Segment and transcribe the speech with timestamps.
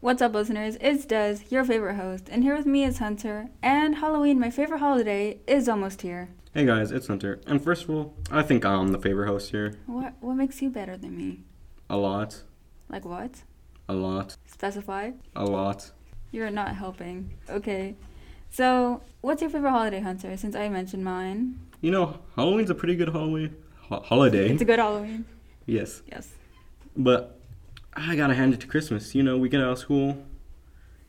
[0.00, 0.76] What's up, listeners?
[0.80, 3.48] It's Des, your favorite host, and here with me is Hunter.
[3.62, 6.28] And Halloween, my favorite holiday, is almost here.
[6.54, 7.40] Hey guys, it's Hunter.
[7.46, 9.74] And first of all, I think I'm the favorite host here.
[9.86, 11.40] What what makes you better than me?
[11.90, 12.42] A lot.
[12.88, 13.42] Like what?
[13.88, 14.36] A lot.
[14.46, 15.12] Specify.
[15.34, 15.90] A lot.
[16.30, 17.32] You're not helping.
[17.48, 17.96] Okay.
[18.50, 20.36] So, what's your favorite holiday, Hunter?
[20.36, 21.58] Since I mentioned mine.
[21.80, 23.56] You know, Halloween's a pretty good Halloween
[23.88, 24.50] ho- holiday.
[24.50, 25.24] It's a good Halloween.
[25.66, 26.02] yes.
[26.10, 26.28] Yes.
[26.96, 27.35] But
[27.96, 29.14] I gotta hand it to Christmas.
[29.14, 30.22] You know, we get out of school.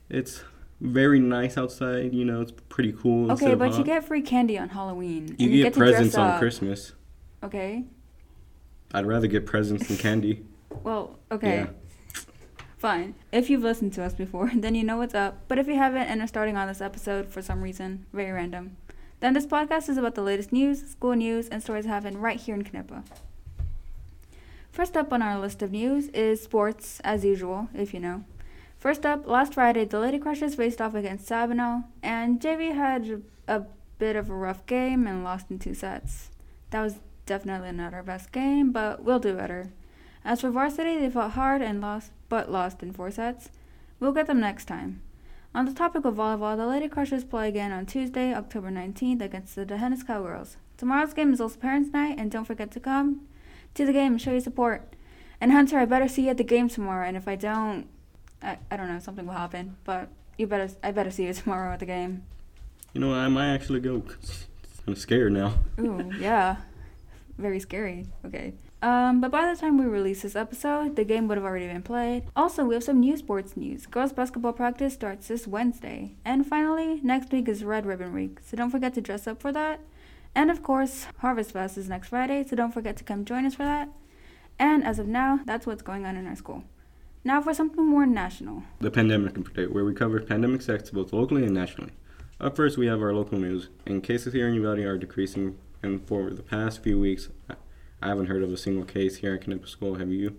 [0.08, 0.42] It's
[0.80, 2.14] very nice outside.
[2.14, 3.30] You know, it's pretty cool.
[3.32, 5.36] Okay, but you get free candy on Halloween.
[5.38, 6.38] and you, get, dress presents on up.
[6.38, 6.92] Christmas.
[7.42, 7.84] Okay.
[8.94, 10.44] I'd rather get presents than candy.
[10.82, 11.66] Well, okay.
[11.66, 11.66] Yeah.
[12.78, 13.16] Fine.
[13.32, 15.42] If you've listened to us before, then you know what's up.
[15.48, 18.76] But if you haven't and are starting on this episode for some reason, very random,
[19.20, 22.40] then this podcast is about the latest news, school news, and stories that happen right
[22.40, 23.04] here in Knippa.
[24.78, 28.22] First up on our list of news is sports, as usual, if you know.
[28.78, 33.64] First up, last Friday, the Lady Crushers faced off against Sabinal, and JV had a
[33.98, 36.30] bit of a rough game and lost in two sets.
[36.70, 39.72] That was definitely not our best game, but we'll do better.
[40.24, 43.50] As for varsity, they fought hard and lost, but lost in four sets.
[43.98, 45.02] We'll get them next time.
[45.56, 49.56] On the topic of volleyball, the Lady Crushers play again on Tuesday, October 19th against
[49.56, 50.56] the D'Hanis Cowgirls.
[50.76, 53.22] Tomorrow's game is also Parents' Night, and don't forget to come
[53.74, 54.94] to the game show your support.
[55.40, 57.86] And Hunter, I better see you at the game tomorrow, and if I don't,
[58.42, 61.72] I, I don't know, something will happen, but you better, I better see you tomorrow
[61.72, 62.24] at the game.
[62.92, 64.02] You know, I might actually go.
[64.86, 65.54] I'm scared now.
[65.78, 66.56] Ooh, yeah.
[67.36, 68.06] Very scary.
[68.24, 68.54] Okay.
[68.80, 71.82] Um, but by the time we release this episode, the game would have already been
[71.82, 72.24] played.
[72.36, 73.86] Also, we have some new sports news.
[73.86, 76.14] Girls basketball practice starts this Wednesday.
[76.24, 79.52] And finally, next week is Red Ribbon Week, so don't forget to dress up for
[79.52, 79.80] that.
[80.34, 83.54] And of course, Harvest Fest is next Friday, so don't forget to come join us
[83.54, 83.88] for that.
[84.58, 86.64] And as of now, that's what's going on in our school.
[87.24, 88.62] Now for something more national.
[88.80, 91.92] The Pandemic Update, where we cover pandemic stats both locally and nationally.
[92.40, 93.68] Up first, we have our local news.
[93.86, 97.54] And cases here in Uvalde are decreasing, and for the past few weeks, I-
[98.00, 99.96] haven't heard of a single case here at Knippa School.
[99.96, 100.36] Have you?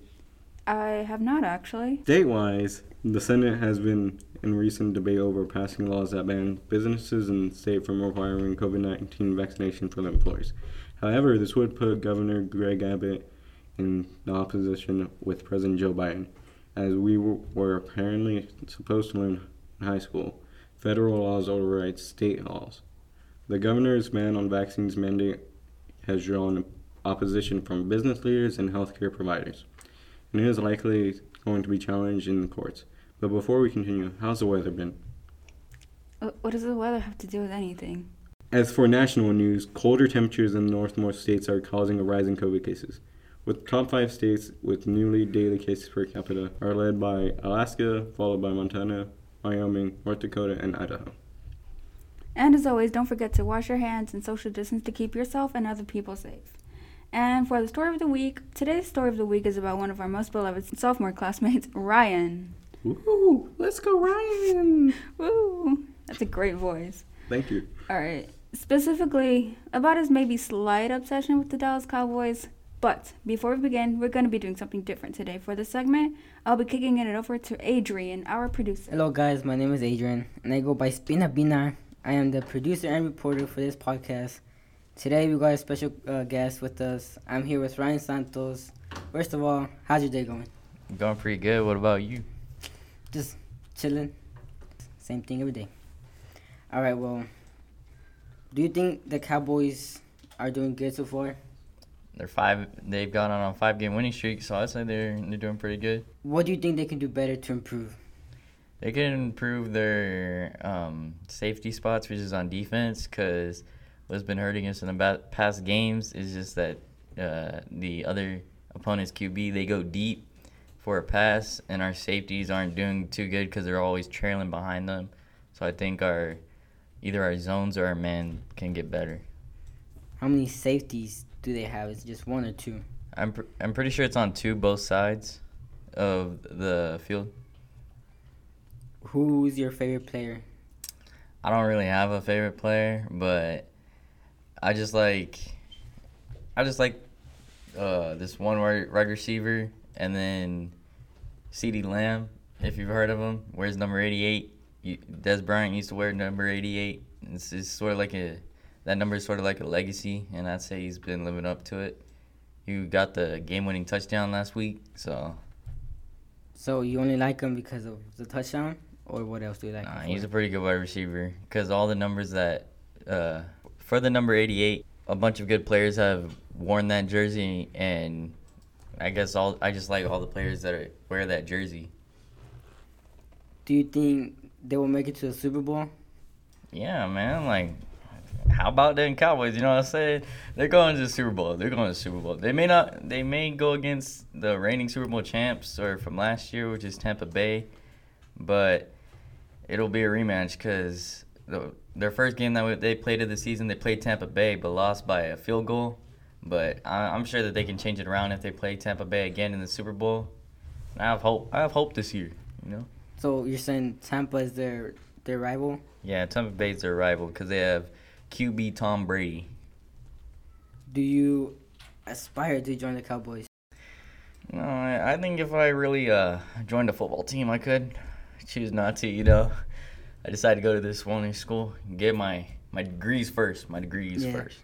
[0.66, 2.00] I have not actually.
[2.03, 7.50] State-wise, the Senate has been in recent debate over passing laws that ban businesses in
[7.50, 10.53] the state from requiring COVID-19 vaccination for their employees.
[11.01, 13.31] However, this would put Governor Greg Abbott
[13.77, 16.27] in the opposition with President Joe Biden,
[16.75, 19.47] as we were, were apparently supposed to learn
[19.79, 20.41] in high school.
[20.77, 22.81] Federal laws override state laws.
[23.47, 25.39] The governor's ban on vaccines mandate
[26.07, 26.66] has drawn
[27.06, 29.66] opposition from business leaders and healthcare providers
[30.31, 32.85] and it is likely going to be challenged in the courts.
[33.19, 34.97] But before we continue, how's the weather been?
[36.22, 38.09] Uh, what does the weather have to do with anything?
[38.52, 42.35] As for national news, colder temperatures in the northmost states are causing a rise in
[42.35, 43.00] COVID cases.
[43.46, 48.41] With top five states with newly daily cases per capita are led by Alaska, followed
[48.41, 49.07] by Montana,
[49.44, 51.12] Wyoming, North Dakota, and Idaho.
[52.36, 55.51] And as always, don't forget to wash your hands and social distance to keep yourself
[55.56, 56.53] and other people safe.
[57.12, 59.90] And for the story of the week, today's story of the week is about one
[59.90, 62.53] of our most beloved sophomore classmates, Ryan.
[62.84, 63.50] Woo!
[63.57, 64.94] Let's go, Ryan!
[65.17, 65.85] Woo!
[66.07, 67.03] That's a great voice.
[67.28, 67.67] Thank you.
[67.90, 68.29] All right.
[68.53, 72.47] Specifically, about his maybe slight obsession with the Dallas Cowboys.
[72.81, 75.38] But before we begin, we're going to be doing something different today.
[75.38, 78.91] For this segment, I'll be kicking it over to Adrian, our producer.
[78.91, 79.44] Hello, guys.
[79.44, 81.75] My name is Adrian, and I go by Spina Bina.
[82.06, 84.39] I am the producer and reporter for this podcast.
[84.95, 87.18] Today, we got a special uh, guest with us.
[87.28, 88.72] I'm here with Ryan Santos.
[89.12, 90.47] First of all, how's your day going?
[90.97, 91.66] Going pretty good.
[91.66, 92.23] What about you?
[93.11, 93.37] Just
[93.75, 94.13] chilling.
[94.99, 95.67] Same thing every day.
[96.71, 96.93] All right.
[96.93, 97.23] Well,
[98.53, 99.99] do you think the Cowboys
[100.39, 101.35] are doing good so far?
[102.15, 102.67] They're five.
[102.83, 106.05] They've gone on a five-game winning streak, so I'd say they're they're doing pretty good.
[106.23, 107.95] What do you think they can do better to improve?
[108.81, 113.63] They can improve their um, safety spots, which is on defense, because
[114.07, 116.77] what's been hurting us in the past games is just that
[117.17, 118.41] uh, the other
[118.75, 120.28] opponent's QB they go deep
[120.79, 124.87] for a pass, and our safeties aren't doing too good because they're always trailing behind
[124.87, 125.09] them.
[125.53, 126.37] So I think our
[127.01, 129.21] either our zones or our man can get better.
[130.19, 131.89] How many safeties do they have?
[131.89, 132.81] Is it just one or two?
[133.15, 135.41] I'm pr- I'm pretty sure it's on two both sides
[135.93, 137.31] of the field.
[139.05, 140.41] Who's your favorite player?
[141.43, 143.69] I don't really have a favorite player, but
[144.61, 145.39] I just like
[146.55, 147.01] I just like
[147.77, 150.74] uh, this one wide receiver and then
[151.51, 152.30] CeeDee Lamb,
[152.62, 154.54] if you've heard of him, wears number 88.
[154.81, 157.04] You, Dez Bryant used to wear number 88.
[157.34, 158.38] It's just sort of like a
[158.86, 161.63] that number is sort of like a legacy, and I'd say he's been living up
[161.66, 162.01] to it.
[162.66, 165.36] You got the game-winning touchdown last week, so
[166.56, 169.84] So you only like him because of the touchdown, or what else do you like?
[169.84, 172.68] Nah, he's a pretty good wide receiver because all the numbers that
[173.06, 173.42] uh,
[173.80, 178.34] for the number 88, a bunch of good players have worn that jersey, and
[179.00, 181.90] I guess all I just like all the players that are, wear that jersey.
[183.66, 185.90] Do you think they will make it to the Super Bowl?
[186.72, 187.46] Yeah, man.
[187.46, 187.74] Like,
[188.50, 189.56] how about them Cowboys?
[189.56, 190.24] You know what I'm saying?
[190.56, 191.56] They're going to the Super Bowl.
[191.56, 192.36] They're going to the Super Bowl.
[192.36, 193.07] They may not.
[193.07, 196.98] They may go against the reigning Super Bowl champs or from last year, which is
[196.98, 197.68] Tampa Bay,
[198.38, 198.92] but
[199.68, 203.68] it'll be a rematch because the, their first game that they played of the season,
[203.68, 205.98] they played Tampa Bay, but lost by a field goal.
[206.44, 209.27] But I, I'm sure that they can change it around if they play Tampa Bay
[209.27, 210.30] again in the Super Bowl.
[210.97, 211.50] I have hope.
[211.51, 212.31] I have hope this year.
[212.65, 212.86] You know.
[213.18, 214.95] So you're saying Tampa is their
[215.25, 215.80] their rival?
[216.03, 217.89] Yeah, Tampa Bay's their rival because they have
[218.31, 219.47] QB Tom Brady.
[220.91, 221.57] Do you
[222.07, 223.45] aspire to join the Cowboys?
[224.51, 227.94] No, I, I think if I really uh, joined a football team, I could
[228.47, 229.07] choose not to.
[229.07, 229.51] You know,
[230.25, 233.69] I decided to go to this one school, and get my my degrees first.
[233.69, 234.31] My degrees Yeah.
[234.31, 234.59] first.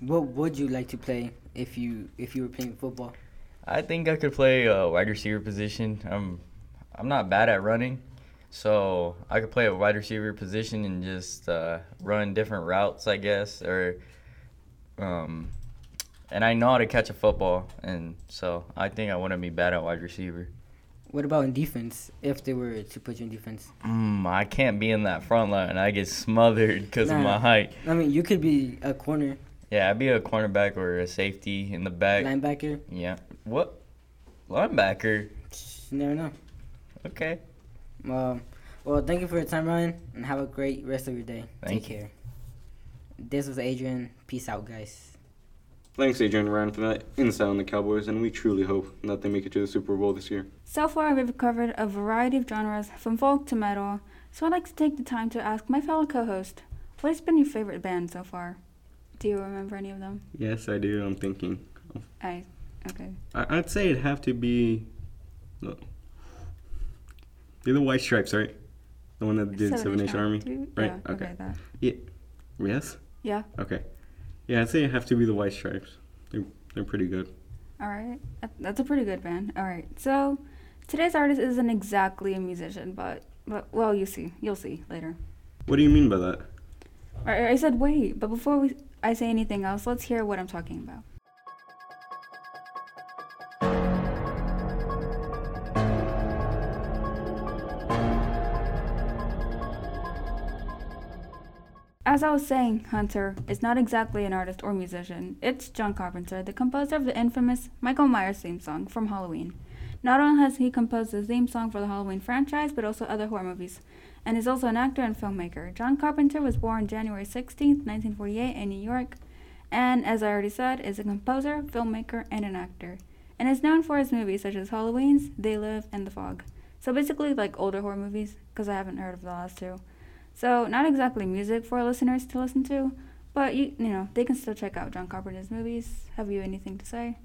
[0.00, 3.12] What would you like to play if you if you were playing football?
[3.66, 6.00] I think I could play a wide receiver position.
[6.08, 6.40] I'm
[6.94, 8.00] I'm not bad at running,
[8.50, 13.16] so I could play a wide receiver position and just uh, run different routes, I
[13.16, 13.96] guess, or
[14.98, 15.48] um,
[16.30, 19.50] and I know how to catch a football, and so I think I wouldn't be
[19.50, 20.48] bad at wide receiver.
[21.10, 22.10] What about in defense?
[22.20, 25.50] If they were to put you in defense, Mm, I can't be in that front
[25.50, 25.78] line.
[25.78, 27.72] I get smothered because of my height.
[27.86, 29.38] I mean, you could be a corner
[29.70, 32.24] Yeah, I'd be a cornerback or a safety in the back.
[32.24, 32.80] linebacker.
[32.90, 33.16] Yeah.
[33.44, 33.80] What?
[34.48, 35.28] Linebacker.
[35.50, 36.30] Just never know.
[37.06, 37.38] Okay.
[38.04, 38.42] Um,
[38.84, 41.44] well, thank you for your time, Ryan, and have a great rest of your day.
[41.62, 42.10] Thank Take care.
[43.18, 44.10] This was Adrian.
[44.26, 45.12] Peace out, guys.
[45.94, 49.20] Thanks, Adrian and Ryan, for that insight on the Cowboys, and we truly hope that
[49.20, 50.46] they make it to the Super Bowl this year.
[50.64, 54.00] So far, we've covered a variety of genres, from folk to metal.
[54.30, 56.62] So I'd like to take the time to ask my fellow co-host,
[57.00, 58.58] what has been your favorite band so far?
[59.18, 60.20] Do you remember any of them?
[60.36, 61.04] Yes, I do.
[61.04, 61.66] I'm thinking.
[62.22, 62.44] I,
[62.90, 63.10] okay.
[63.34, 64.86] I- I'd say it'd have to be.
[65.60, 65.80] Look,
[67.64, 68.54] be the White Stripes, right?
[69.18, 70.38] The one that did Seven Nation Army.
[70.76, 71.24] Right, Yeah, okay.
[71.24, 71.34] okay.
[71.38, 71.96] that.
[72.60, 72.96] Yes.
[73.22, 73.42] Yeah.
[73.58, 73.82] Okay.
[74.46, 75.98] Yeah, I'd say it'd have to be the White Stripes.
[76.30, 76.44] They're
[76.74, 77.28] they're pretty good.
[77.80, 78.20] All right.
[78.60, 79.52] That's a pretty good band.
[79.56, 79.86] All right.
[79.98, 80.38] So
[80.86, 85.16] today's artist isn't exactly a musician, but but well, you see, you'll see later.
[85.66, 86.40] What do you mean by that?
[87.24, 90.48] Right, I said wait, but before we I say anything else, let's hear what I'm
[90.48, 91.04] talking about.
[102.04, 105.36] As I was saying, Hunter is not exactly an artist or musician.
[105.42, 109.52] It's John Carpenter, the composer of the infamous Michael Myers theme song from Halloween.
[110.02, 113.26] Not only has he composed the theme song for the Halloween franchise, but also other
[113.26, 113.80] horror movies,
[114.24, 115.74] and is also an actor and filmmaker.
[115.74, 119.16] John Carpenter was born January 16, 1948, in New York,
[119.70, 122.98] and as I already said, is a composer, filmmaker, and an actor,
[123.38, 126.42] and is known for his movies such as Halloween's, They Live, and The Fog.
[126.80, 129.80] So basically, like older horror movies, because I haven't heard of the last two.
[130.34, 132.92] So not exactly music for listeners to listen to,
[133.34, 136.04] but you you know they can still check out John Carpenter's movies.
[136.16, 137.18] Have you anything to say?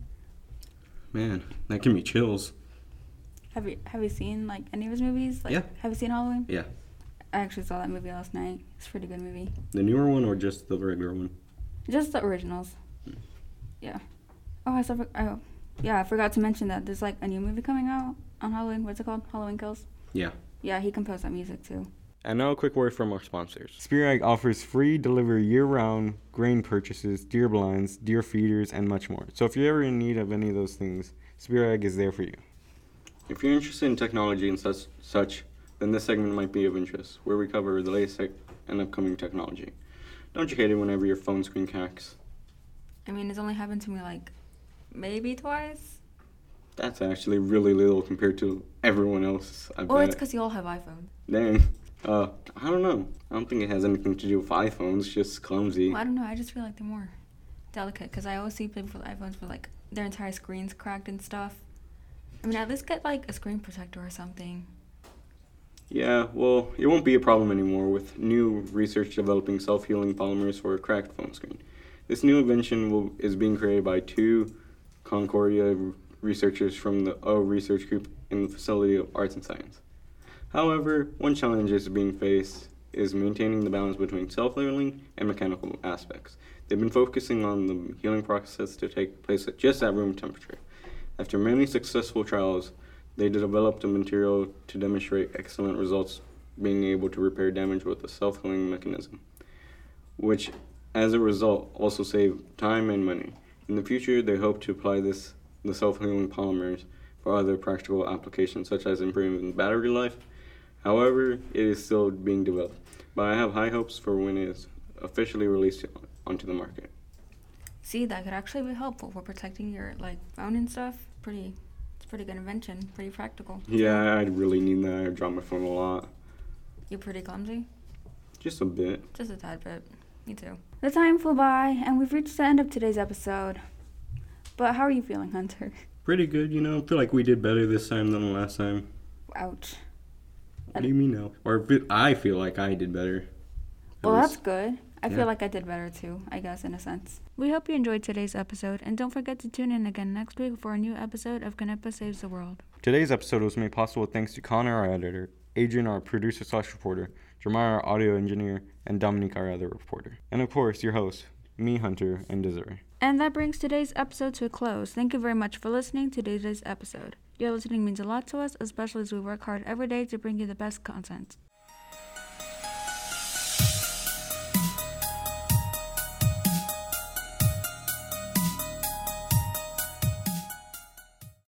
[1.11, 2.53] Man, that give me chills.
[3.53, 5.43] Have you have you seen like any of his movies?
[5.43, 5.61] Like, Yeah.
[5.81, 6.45] Have you seen Halloween?
[6.49, 6.63] Yeah.
[7.33, 8.59] I actually saw that movie last night.
[8.77, 9.51] It's a pretty good movie.
[9.71, 11.31] The newer one or just the regular one?
[11.89, 12.75] Just the originals.
[13.05, 13.13] Hmm.
[13.81, 13.99] Yeah.
[14.67, 15.39] Oh, I still, oh,
[15.81, 18.83] yeah, I forgot to mention that there's like a new movie coming out on Halloween.
[18.83, 19.23] What's it called?
[19.31, 19.85] Halloween Kills.
[20.13, 20.29] Yeah.
[20.61, 21.87] Yeah, he composed that music too.
[22.23, 23.71] And now a quick word from our sponsors.
[23.79, 29.27] Spear Egg offers free delivery year-round grain purchases, deer blinds, deer feeders, and much more.
[29.33, 32.13] So if you're ever in need of any of those things, Spear Egg is there
[32.13, 32.35] for you.
[33.27, 35.43] If you're interested in technology and such, such,
[35.83, 38.29] then this segment might be of interest, where we cover the latest tech
[38.69, 39.73] and upcoming technology.
[40.33, 42.15] Don't you hate it whenever your phone screen cracks?
[43.05, 44.31] I mean, it's only happened to me like
[44.93, 45.99] maybe twice.
[46.77, 49.69] That's actually really little compared to everyone else.
[49.77, 50.05] I bet.
[50.05, 51.09] it's because you all have iPhones.
[51.29, 51.61] Dang.
[52.05, 53.05] Uh, I don't know.
[53.29, 54.99] I don't think it has anything to do with iPhones.
[54.99, 55.89] It's just clumsy.
[55.89, 56.23] Well, I don't know.
[56.23, 57.09] I just feel like they're more
[57.73, 61.21] delicate because I always see people with iPhones with like their entire screens cracked and
[61.21, 61.55] stuff.
[62.41, 64.65] I mean, at least get like a screen protector or something.
[65.89, 70.73] Yeah, well, it won't be a problem anymore with new research developing self-healing polymers for
[70.73, 71.59] a cracked phone screen.
[72.07, 74.55] This new invention will, is being created by two
[75.03, 75.75] Concordia
[76.21, 79.81] researchers from the O Research Group in the Facility of Arts and Science.
[80.51, 86.37] However, one challenge is being faced is maintaining the balance between self-healing and mechanical aspects.
[86.67, 90.57] They've been focusing on the healing process to take place at just at room temperature.
[91.19, 92.71] After many successful trials,
[93.15, 96.21] They developed a material to demonstrate excellent results,
[96.61, 99.19] being able to repair damage with a self healing mechanism,
[100.17, 100.51] which,
[100.95, 103.33] as a result, also save time and money.
[103.67, 106.83] In the future, they hope to apply this the self healing polymers
[107.21, 110.17] for other practical applications, such as improving battery life.
[110.83, 112.77] However, it is still being developed,
[113.15, 114.67] but I have high hopes for when it is
[115.01, 115.85] officially released
[116.27, 116.89] onto the market.
[117.81, 120.95] See, that could actually be helpful for protecting your like phone and stuff.
[121.21, 121.53] Pretty,
[122.13, 122.91] pretty good invention.
[122.93, 123.59] Pretty practical.
[123.67, 125.07] Yeah, I really need that.
[125.07, 126.09] I drop my phone a lot.
[126.87, 127.65] You're pretty clumsy.
[128.37, 129.11] Just a bit.
[129.15, 129.81] Just a tad bit.
[130.27, 130.59] Me too.
[130.81, 133.61] The time flew by, and we've reached the end of today's episode.
[134.57, 135.71] But how are you feeling, Hunter?
[136.03, 136.77] Pretty good, you know.
[136.77, 138.89] I feel like we did better this time than the last time.
[139.35, 139.73] Ouch.
[140.71, 141.31] What do you mean now?
[141.43, 143.25] Or I feel like I did better.
[144.03, 144.77] At Well, that's good.
[145.03, 145.17] I Yeah.
[145.17, 147.19] feel like I did better too, I guess, in a sense.
[147.35, 150.57] We hope you enjoyed today's episode, and don't forget to tune in again next week
[150.57, 152.63] for a new episode of Knippa Saves the World.
[152.81, 157.11] Today's episode was made possible thanks to Connor, our editor, Adrian, our producer slash reporter,
[157.41, 160.19] Jeremiah, our audio engineer, and Dominique, our other reporter.
[160.31, 161.25] And of course, your host,
[161.57, 162.79] me, Hunter, and Desiree.
[163.01, 164.93] And that brings today's episode to a close.
[164.93, 167.17] Thank you very much for listening to today's episode.
[167.37, 170.17] Your listening means a lot to us, especially as we work hard every day to
[170.17, 171.35] bring you the best content.